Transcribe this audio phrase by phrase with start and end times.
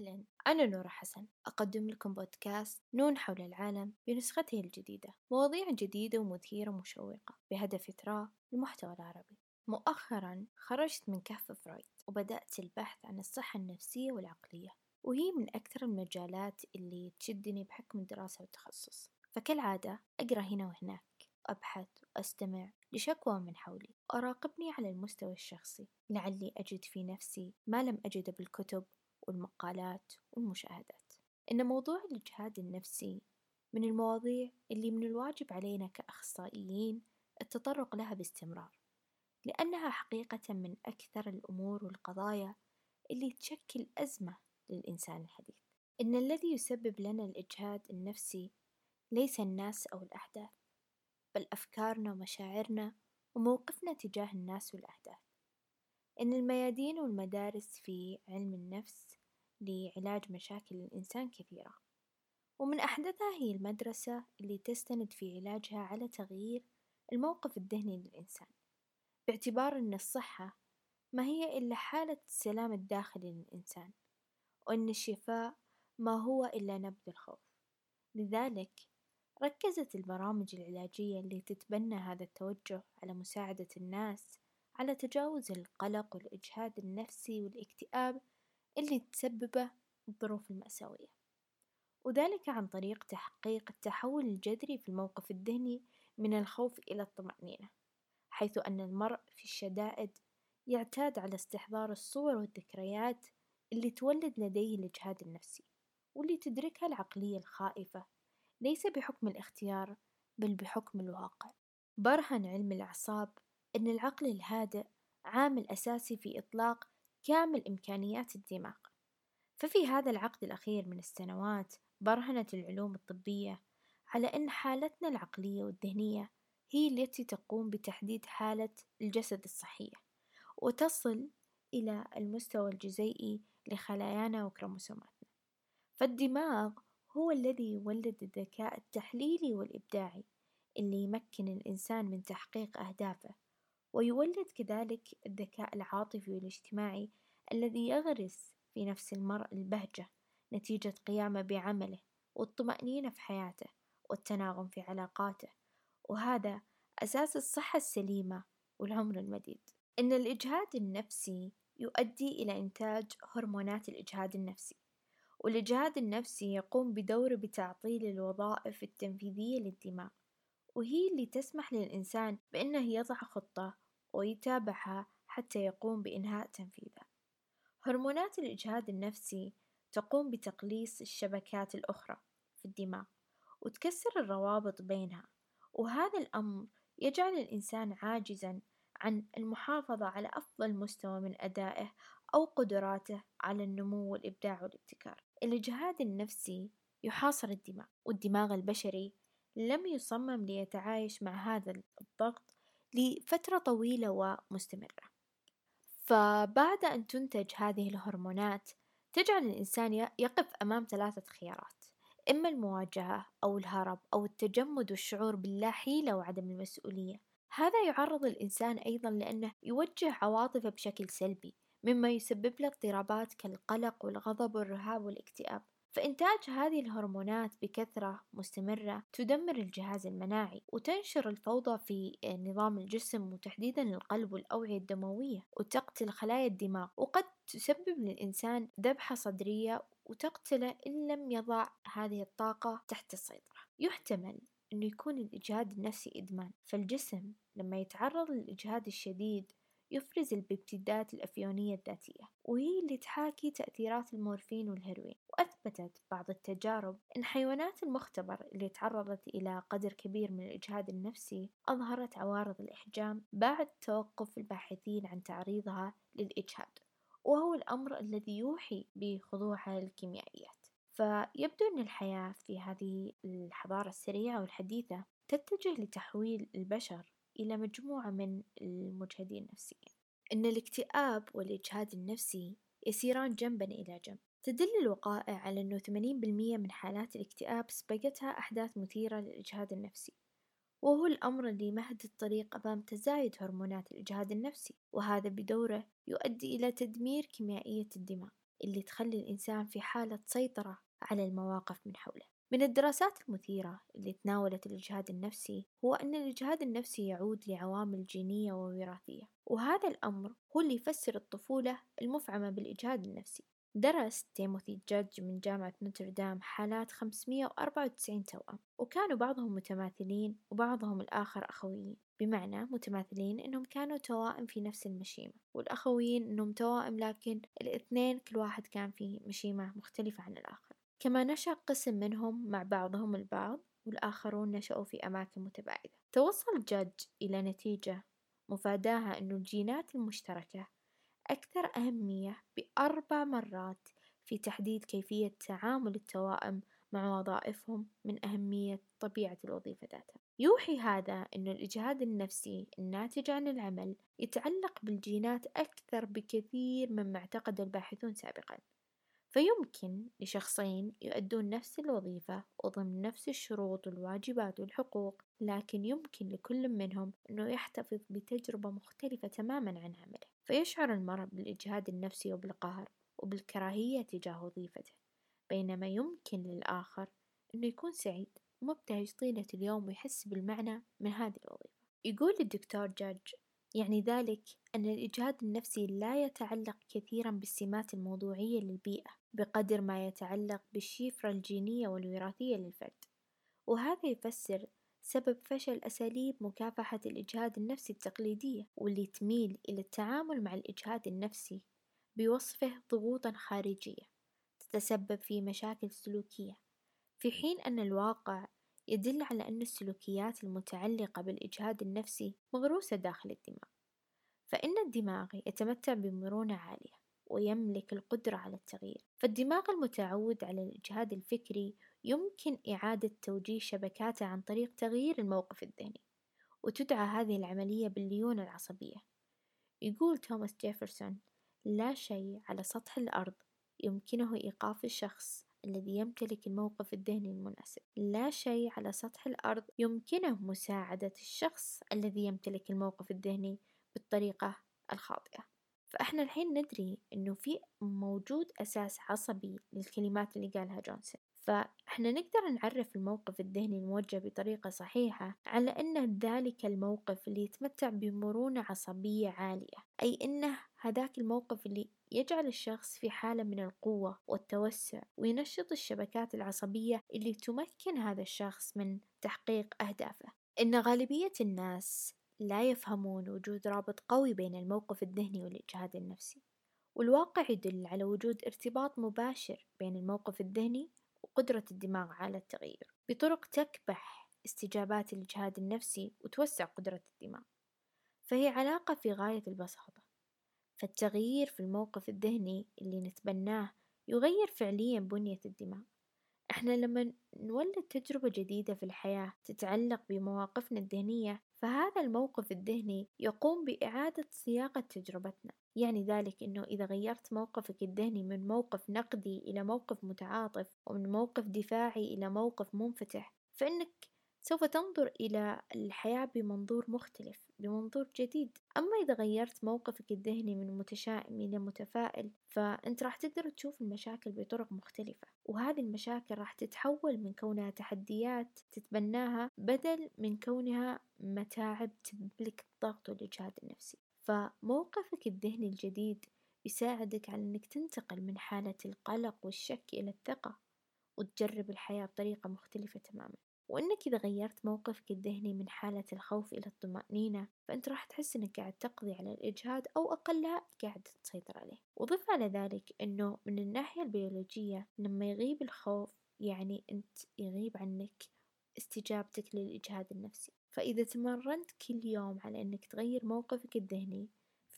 [0.00, 0.24] أهلا.
[0.46, 1.26] أنا نورة حسن.
[1.46, 5.14] أقدم لكم بودكاست نون حول العالم بنسخته الجديدة.
[5.30, 9.38] مواضيع جديدة ومثيرة ومشوقة بهدف إثراء المحتوى العربي.
[9.68, 14.70] مؤخرا خرجت من كهف فرويد وبدأت البحث عن الصحة النفسية والعقلية
[15.02, 19.10] وهي من أكثر المجالات اللي تشدني بحكم الدراسة والتخصص.
[19.32, 21.04] فكالعادة أقرأ هنا وهناك
[21.46, 25.88] أبحث وأستمع لشكوى من حولي أراقبني على المستوى الشخصي.
[26.10, 28.84] لعلي أجد في نفسي ما لم أجده بالكتب
[29.30, 31.12] والمقالات والمشاهدات.
[31.52, 33.22] إن موضوع الإجهاد النفسي
[33.72, 37.02] من المواضيع اللي من الواجب علينا كأخصائيين
[37.42, 38.78] التطرق لها باستمرار
[39.44, 42.54] لأنها حقيقة من أكثر الأمور والقضايا
[43.10, 44.36] اللي تشكل أزمة
[44.70, 45.56] للإنسان الحديث.
[46.00, 48.50] إن الذي يسبب لنا الإجهاد النفسي
[49.12, 50.50] ليس الناس أو الأحداث
[51.34, 52.94] بل أفكارنا ومشاعرنا
[53.34, 55.18] وموقفنا تجاه الناس والأحداث.
[56.20, 59.19] إن الميادين والمدارس في علم النفس
[59.60, 61.74] لعلاج مشاكل الإنسان كثيرة.
[62.58, 66.64] ومن أحدثها هي المدرسة اللي تستند في علاجها على تغيير
[67.12, 68.48] الموقف الذهني للإنسان
[69.28, 70.56] باعتبار أن الصحة
[71.12, 73.92] ما هي إلا حالة السلام الداخلي للإنسان
[74.66, 75.54] وأن الشفاء
[75.98, 77.40] ما هو إلا نبذ الخوف.
[78.14, 78.80] لذلك
[79.42, 84.40] ركزت البرامج العلاجية اللي تتبنى هذا التوجه على مساعدة الناس
[84.76, 88.20] على تجاوز القلق والإجهاد النفسي والاكتئاب
[88.80, 89.70] اللي تسببه
[90.08, 91.20] الظروف المأساوية.
[92.04, 95.82] وذلك عن طريق تحقيق التحول الجذري في الموقف الذهني
[96.18, 97.68] من الخوف إلى الطمأنينة
[98.30, 100.10] حيث أن المرء في الشدائد
[100.66, 103.26] يعتاد على استحضار الصور والذكريات
[103.72, 105.64] اللي تولد لديه الإجهاد النفسي
[106.14, 108.06] واللي تدركها العقلية الخائفة
[108.60, 109.96] ليس بحكم الاختيار
[110.38, 111.50] بل بحكم الواقع.
[111.98, 113.38] برهن علم الأعصاب
[113.76, 114.86] أن العقل الهادئ
[115.24, 116.89] عامل أساسي في إطلاق
[117.24, 118.76] كامل إمكانيات الدماغ.
[119.56, 123.62] ففي هذا العقد الأخير من السنوات برهنت العلوم الطبية
[124.14, 126.30] على أن حالتنا العقلية والذهنية
[126.70, 128.70] هي التي تقوم بتحديد حالة
[129.00, 129.96] الجسد الصحية
[130.56, 131.30] وتصل
[131.74, 135.28] إلى المستوى الجزيئي لخلايانا وكروموسوماتنا.
[135.94, 136.72] فالدماغ
[137.16, 140.24] هو الذي يولد الذكاء التحليلي والإبداعي
[140.78, 143.34] اللي يمكن الإنسان من تحقيق أهدافه.
[143.92, 147.10] ويولد كذلك الذكاء العاطفي والاجتماعي
[147.52, 150.10] الذي يغرس في نفس المرء البهجة
[150.52, 151.98] نتيجة قيامه بعمله
[152.34, 153.66] والطمأنينة في حياته
[154.10, 155.48] والتناغم في علاقاته.
[156.08, 156.60] وهذا
[156.98, 158.44] أساس الصحة السليمة
[158.78, 159.60] والعمر المديد.
[159.98, 164.76] إن الإجهاد النفسي يؤدي إلى إنتاج هرمونات الإجهاد النفسي.
[165.38, 170.08] والإجهاد النفسي يقوم بدوره بتعطيل الوظائف التنفيذية للدماغ.
[170.74, 173.76] وهي اللي تسمح للإنسان بأنه يضع خطة
[174.12, 177.06] ويتابعها حتى يقوم بإنهاء تنفيذها.
[177.82, 179.54] هرمونات الإجهاد النفسي
[179.92, 182.16] تقوم بتقليص الشبكات الأخرى
[182.56, 183.04] في الدماغ
[183.60, 185.28] وتكسر الروابط بينها
[185.72, 186.66] وهذا الأمر
[186.98, 188.60] يجعل الإنسان عاجزا
[189.00, 191.92] عن المحافظة على أفضل مستوى من أدائه
[192.34, 195.22] أو قدراته على النمو والإبداع والابتكار.
[195.42, 196.70] الإجهاد النفسي
[197.02, 199.14] يحاصر الدماغ والدماغ البشري
[199.56, 202.54] لم يصمم ليتعايش مع هذا الضغط
[202.94, 205.10] لفترة طويلة ومستمرة.
[205.84, 208.70] فبعد أن تنتج هذه الهرمونات
[209.12, 211.84] تجعل الإنسان يقف أمام ثلاثة خيارات.
[212.30, 217.20] إما المواجهة أو الهرب أو التجمد والشعور باللا حيلة وعدم المسؤولية.
[217.54, 224.54] هذا يعرض الإنسان أيضا لأنه يوجه عواطفه بشكل سلبي مما يسبب له اضطرابات كالقلق والغضب
[224.54, 225.62] والرهاب والاكتئاب.
[225.90, 234.32] فإنتاج هذه الهرمونات بكثرة مستمرة تدمر الجهاز المناعي وتنشر الفوضى في نظام الجسم وتحديدا القلب
[234.32, 242.22] والأوعية الدموية وتقتل خلايا الدماغ وقد تسبب للإنسان ذبحة صدرية وتقتله إن لم يضع هذه
[242.22, 243.60] الطاقة تحت السيطرة.
[243.78, 244.38] يحتمل
[244.72, 249.52] أنه يكون الإجهاد النفسي إدمان فالجسم لما يتعرض للإجهاد الشديد
[249.90, 257.82] يفرز البيبتيدات الأفيونية الذاتية وهي اللي تحاكي تأثيرات المورفين والهيروين وأثبتت بعض التجارب أن حيوانات
[257.82, 265.06] المختبر اللي تعرضت إلى قدر كبير من الإجهاد النفسي أظهرت عوارض الإحجام بعد توقف الباحثين
[265.06, 266.78] عن تعريضها للإجهاد
[267.24, 270.66] وهو الأمر الذي يوحي بخضوعها للكيميائيات.
[270.92, 279.48] فيبدو أن الحياة في هذه الحضارة السريعة والحديثة تتجه لتحويل البشر إلى مجموعة من المجهدين
[279.52, 279.78] نفسيا
[280.32, 282.56] إن الاكتئاب والإجهاد النفسي
[282.86, 284.18] يسيران جنبا إلى جنب.
[284.42, 290.12] تدل الوقائع على أنه 80% من حالات الاكتئاب سبقتها أحداث مثيرة للإجهاد النفسي
[290.82, 297.26] وهو الأمر اللي مهد الطريق أمام تزايد هرمونات الإجهاد النفسي وهذا بدوره يؤدي إلى تدمير
[297.26, 298.30] كيميائية الدماغ
[298.64, 302.39] اللي تخلي الإنسان في حالة سيطرة على المواقف من حوله.
[302.52, 309.22] من الدراسات المثيرة اللي تناولت الإجهاد النفسي هو أن الإجهاد النفسي يعود لعوامل جينية ووراثية
[309.46, 313.44] وهذا الأمر هو اللي يفسر الطفولة المفعمة بالإجهاد النفسي.
[313.74, 321.96] درس تيموثي جادج من جامعة نوتردام حالات 594 توأم وكانوا بعضهم متماثلين وبعضهم الآخر أخويين.
[322.20, 328.66] بمعنى متماثلين إنهم كانوا توائم في نفس المشيمة والأخويين إنهم توائم لكن الاثنين كل واحد
[328.66, 330.69] كان في مشيمة مختلفة عن الآخر.
[331.00, 335.90] كما نشأ قسم منهم مع بعضهم البعض والآخرون نشأوا في أماكن متباعدة.
[336.12, 338.04] توصل جادج إلى نتيجة
[338.48, 340.66] مفاداها أن الجينات المشتركة
[341.30, 343.88] أكثر أهمية بأربع مرات
[344.24, 346.60] في تحديد كيفية تعامل التوائم
[346.92, 350.20] مع وظائفهم من أهمية طبيعة الوظيفة ذاتها.
[350.38, 358.14] يوحي هذا أن الإجهاد النفسي الناتج عن العمل يتعلق بالجينات أكثر بكثير مما اعتقد الباحثون
[358.14, 358.58] سابقا.
[359.30, 367.48] فيمكن لشخصين يؤدون نفس الوظيفة وضمن نفس الشروط والواجبات والحقوق لكن يمكن لكل منهم أنه
[367.48, 370.20] يحتفظ بتجربة مختلفة تماما عن عمله.
[370.44, 372.88] فيشعر المرء بالإجهاد النفسي وبالقهر
[373.18, 374.92] وبالكراهية تجاه وظيفته
[375.50, 377.06] بينما يمكن للآخر
[377.54, 381.80] أنه يكون سعيد ومبتهج طيلة اليوم ويحس بالمعنى من هذه الوظيفة.
[382.04, 383.18] يقول الدكتور جاج
[383.74, 384.42] يعني ذلك
[384.74, 392.56] أن الإجهاد النفسي لا يتعلق كثيرا بالسمات الموضوعية للبيئة بقدر ما يتعلق بالشفرة الجينية والوراثية
[392.56, 393.04] للفرد.
[393.66, 394.66] وهذا يفسر
[395.02, 401.62] سبب فشل أساليب مكافحة الإجهاد النفسي التقليدية واللي تميل إلى التعامل مع الإجهاد النفسي
[402.16, 404.10] بوصفه ضغوطا خارجية
[404.58, 406.58] تتسبب في مشاكل سلوكية.
[407.18, 408.46] في حين أن الواقع
[408.90, 413.70] يدل على أن السلوكيات المتعلقة بالإجهاد النفسي مغروسة داخل الدماغ
[414.46, 419.06] فإن الدماغ يتمتع بمرونة عالية ويملك القدرة على التغيير.
[419.16, 426.00] فالدماغ المتعود على الإجهاد الفكري يمكن إعادة توجيه شبكاته عن طريق تغيير الموقف الذهني
[426.62, 428.96] وتدعى هذه العملية بالليونة العصبية.
[429.82, 431.20] يقول توماس جيفرسون
[431.64, 433.34] لا شيء على سطح الأرض
[433.84, 437.82] يمكنه إيقاف الشخص الذي يمتلك الموقف الذهني المناسب.
[437.96, 443.58] لا شيء على سطح الأرض يمكنه مساعدة الشخص الذي يمتلك الموقف الذهني
[443.94, 444.56] بالطريقة
[444.92, 445.44] الخاطئة.
[445.88, 451.20] فإحنا الحين ندري إنه في موجود أساس عصبي للكلمات اللي قالها جونسون.
[451.40, 458.64] فإحنا نقدر نعرف الموقف الذهني الموجه بطريقة صحيحة على أنه ذلك الموقف اللي يتمتع بمرونة
[458.68, 459.84] عصبية عالية.
[460.02, 467.04] أي أنه هذاك الموقف اللي يجعل الشخص في حالة من القوة والتوسع وينشط الشبكات العصبية
[467.14, 470.32] اللي تمكن هذا الشخص من تحقيق أهدافه.
[470.60, 476.42] إن غالبية الناس لا يفهمون وجود رابط قوي بين الموقف الذهني والإجهاد النفسي.
[476.94, 480.90] والواقع يدل على وجود ارتباط مباشر بين الموقف الذهني
[481.22, 482.94] وقدرة الدماغ على التغيير.
[483.08, 487.42] بطرق تكبح استجابات الإجهاد النفسي وتوسع قدرة الدماغ.
[488.22, 490.09] فهي علاقة في غاية البساطة.
[490.80, 493.70] فالتغيير في الموقف الذهني اللي نتبناه
[494.08, 495.80] يغير فعليا بنية الدماغ.
[496.50, 504.24] إحنا لما نولد تجربة جديدة في الحياة تتعلق بمواقفنا الذهنية فهذا الموقف الذهني يقوم بإعادة
[504.30, 505.52] صياغة تجربتنا.
[505.76, 511.44] يعني ذلك أنه إذا غيرت موقفك الذهني من موقف نقدي إلى موقف متعاطف ومن موقف
[511.44, 514.08] دفاعي إلى موقف منفتح فإنك
[514.50, 518.58] سوف تنظر إلى الحياة بمنظور مختلف بمنظور جديد.
[518.76, 524.72] أما إذا غيرت موقفك الذهني من متشائم إلى متفائل فأنت راح تقدر تشوف المشاكل بطرق
[524.72, 525.28] مختلفة.
[525.44, 533.52] وهذه المشاكل راح تتحول من كونها تحديات تتبناها بدل من كونها متاعب تملك الضغط والإجهاد
[533.62, 533.98] النفسي.
[534.22, 536.24] فموقفك الذهني الجديد
[536.64, 540.58] يساعدك على أنك تنتقل من حالة القلق والشك إلى الثقة
[541.16, 543.36] وتجرب الحياة بطريقة مختلفة تماما.
[543.70, 548.72] وإنك إذا غيرت موقفك الذهني من حالة الخوف إلى الطمأنينة فأنت راح تحس إنك قاعد
[548.72, 551.78] تقضي على الإجهاد أو أقلها قاعد تسيطر عليه.
[551.96, 556.10] وضف على ذلك إنه من الناحية البيولوجية لما يغيب الخوف
[556.40, 558.24] يعني أنت يغيب عنك
[558.78, 560.52] استجابتك للإجهاد النفسي.
[560.70, 564.28] فإذا تمرنت كل يوم على أنك تغير موقفك الذهني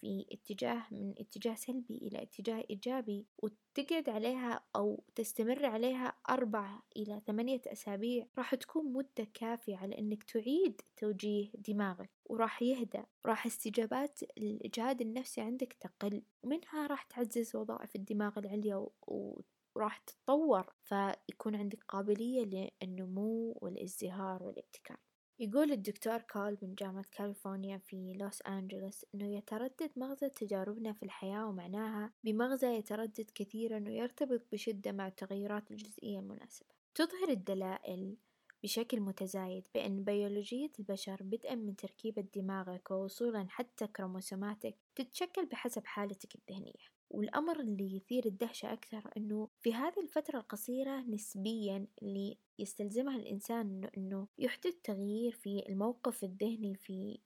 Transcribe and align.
في 0.02 0.26
اتجاه 0.32 0.86
من 0.90 1.14
اتجاه 1.18 1.54
سلبي 1.54 1.96
إلى 1.96 2.22
اتجاه 2.22 2.64
إيجابي 2.70 3.26
وتقعد 3.38 4.08
عليها 4.08 4.64
أو 4.76 5.04
تستمر 5.14 5.66
عليها 5.66 6.12
أربعة 6.30 6.82
إلى 6.96 7.22
ثمانية 7.26 7.60
أسابيع 7.66 8.26
راح 8.38 8.54
تكون 8.54 8.92
مدة 8.92 9.26
كافية 9.34 9.76
على 9.76 9.98
أنك 9.98 10.22
تعيد 10.22 10.80
توجيه 10.96 11.50
دماغك 11.54 12.10
وراح 12.26 12.62
يهدأ 12.62 13.06
راح 13.26 13.46
استجابات 13.46 14.22
الإجهاد 14.38 15.00
النفسي 15.00 15.40
عندك 15.40 15.72
تقل 15.80 16.22
ومنها 16.42 16.86
راح 16.86 17.02
تعزز 17.02 17.56
وظائف 17.56 17.96
الدماغ 17.96 18.38
العليا 18.38 18.86
وراح 19.06 19.98
تتطور 19.98 20.72
فيكون 20.84 21.54
عندك 21.56 21.84
قابلية 21.88 22.70
للنمو 22.82 23.58
والإزدهار 23.62 24.42
والابتكار. 24.42 24.98
يقول 25.42 25.72
الدكتور 25.72 26.18
كول 26.18 26.58
من 26.62 26.74
جامعة 26.74 27.04
كاليفورنيا 27.12 27.78
في 27.78 28.12
لوس 28.12 28.42
أنجلوس 28.42 29.06
إنه 29.14 29.36
يتردد 29.36 29.90
مغزى 29.96 30.28
تجاربنا 30.28 30.92
في 30.92 31.02
الحياة 31.02 31.46
ومعناها 31.46 32.12
بمغزى 32.24 32.66
يتردد 32.66 33.30
كثيرا 33.34 33.84
ويرتبط 33.86 34.42
بشدة 34.52 34.92
مع 34.92 35.06
التغيرات 35.06 35.70
الجزئية 35.70 36.18
المناسبة. 36.18 36.66
تظهر 36.94 37.28
الدلائل 37.28 38.16
بشكل 38.62 39.00
متزايد 39.00 39.66
بأن 39.74 40.04
بيولوجية 40.04 40.70
البشر 40.78 41.22
بدءا 41.22 41.54
من 41.54 41.76
تركيبة 41.76 42.24
دماغك 42.34 42.90
ووصولا 42.90 43.46
حتى 43.48 43.86
كروموسوماتك 43.86 44.76
تتشكل 44.94 45.46
بحسب 45.46 45.86
حالتك 45.86 46.34
الذهنية. 46.34 46.92
والأمر 47.12 47.60
اللي 47.60 47.96
يثير 47.96 48.26
الدهشة 48.26 48.72
أكثر 48.72 49.10
أنه 49.16 49.48
في 49.60 49.74
هذه 49.74 50.00
الفترة 50.00 50.38
القصيرة 50.38 51.00
نسبيا 51.00 51.86
اللي 52.02 52.36
يستلزمها 52.58 53.16
الإنسان 53.16 53.90
أنه, 53.96 54.26
يحدث 54.38 54.74
تغيير 54.84 55.32
في 55.32 55.64
الموقف 55.68 56.24
الذهني 56.24 56.74
في 56.74 57.18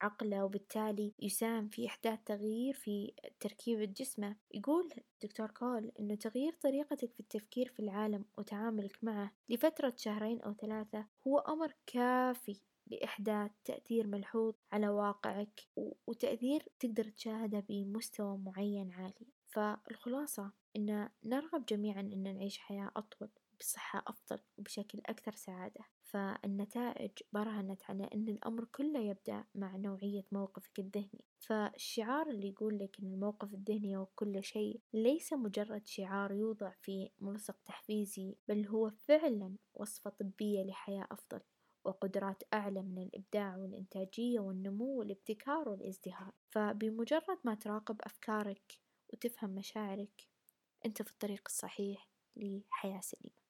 عقله 0.00 0.44
وبالتالي 0.44 1.12
يساهم 1.18 1.68
في 1.68 1.86
إحداث 1.86 2.18
تغيير 2.26 2.74
في 2.74 3.12
تركيبة 3.40 3.84
جسمه 3.84 4.36
يقول 4.54 4.90
دكتور 5.22 5.50
كول 5.50 5.92
إنه 6.00 6.14
تغيير 6.14 6.52
طريقتك 6.52 7.12
في 7.12 7.20
التفكير 7.20 7.68
في 7.68 7.80
العالم 7.80 8.24
وتعاملك 8.38 8.98
معه 9.02 9.32
لفترة 9.48 9.94
شهرين 9.96 10.40
أو 10.40 10.54
ثلاثة 10.54 11.06
هو 11.26 11.38
أمر 11.38 11.74
كافي. 11.86 12.60
لإحداث 12.86 13.50
تأثير 13.64 14.06
ملحوظ 14.06 14.54
على 14.72 14.88
واقعك 14.88 15.60
وتأثير 16.06 16.68
تقدر 16.80 17.04
تشاهده 17.04 17.64
بمستوى 17.68 18.38
معين 18.38 18.92
عالي. 18.92 19.26
فالخلاصة 19.46 20.52
إن 20.76 21.08
نرغب 21.24 21.66
جميعا 21.66 22.00
إن 22.00 22.34
نعيش 22.34 22.58
حياة 22.58 22.90
أطول 22.96 23.28
بصحة 23.60 24.04
أفضل 24.06 24.38
وبشكل 24.58 25.00
أكثر 25.06 25.34
سعادة. 25.34 25.80
فالنتائج 26.02 27.10
برهنت 27.32 27.82
على 27.88 28.08
أن 28.14 28.28
الأمر 28.28 28.64
كله 28.64 29.00
يبدأ 29.00 29.44
مع 29.54 29.76
نوعية 29.76 30.24
موقفك 30.32 30.78
الذهني. 30.78 31.24
فالشعار 31.38 32.30
اللي 32.30 32.48
يقول 32.48 32.78
لك 32.78 32.96
أن 33.02 33.06
الموقف 33.06 33.54
الذهني 33.54 33.96
هو 33.96 34.06
كل 34.06 34.44
شيء 34.44 34.80
ليس 34.92 35.32
مجرد 35.32 35.86
شعار 35.86 36.32
يوضع 36.32 36.72
في 36.82 37.10
ملصق 37.20 37.56
تحفيزي 37.66 38.36
بل 38.48 38.66
هو 38.66 38.90
فعلا 38.90 39.56
وصفة 39.74 40.10
طبية 40.10 40.62
لحياة 40.62 41.06
أفضل. 41.10 41.40
وقدرات 41.84 42.42
أعلى 42.54 42.82
من 42.82 42.98
الإبداع 42.98 43.56
والإنتاجية 43.56 44.40
والنمو 44.40 44.98
والابتكار 44.98 45.68
والإزدهار. 45.68 46.32
فبمجرد 46.50 47.38
ما 47.44 47.54
تراقب 47.54 47.96
أفكارك 48.02 48.80
وتفهم 49.12 49.50
مشاعرك 49.50 50.28
أنت 50.86 51.02
في 51.02 51.10
الطريق 51.10 51.42
الصحيح 51.46 52.08
لحياة 52.36 53.00
سليمة. 53.00 53.43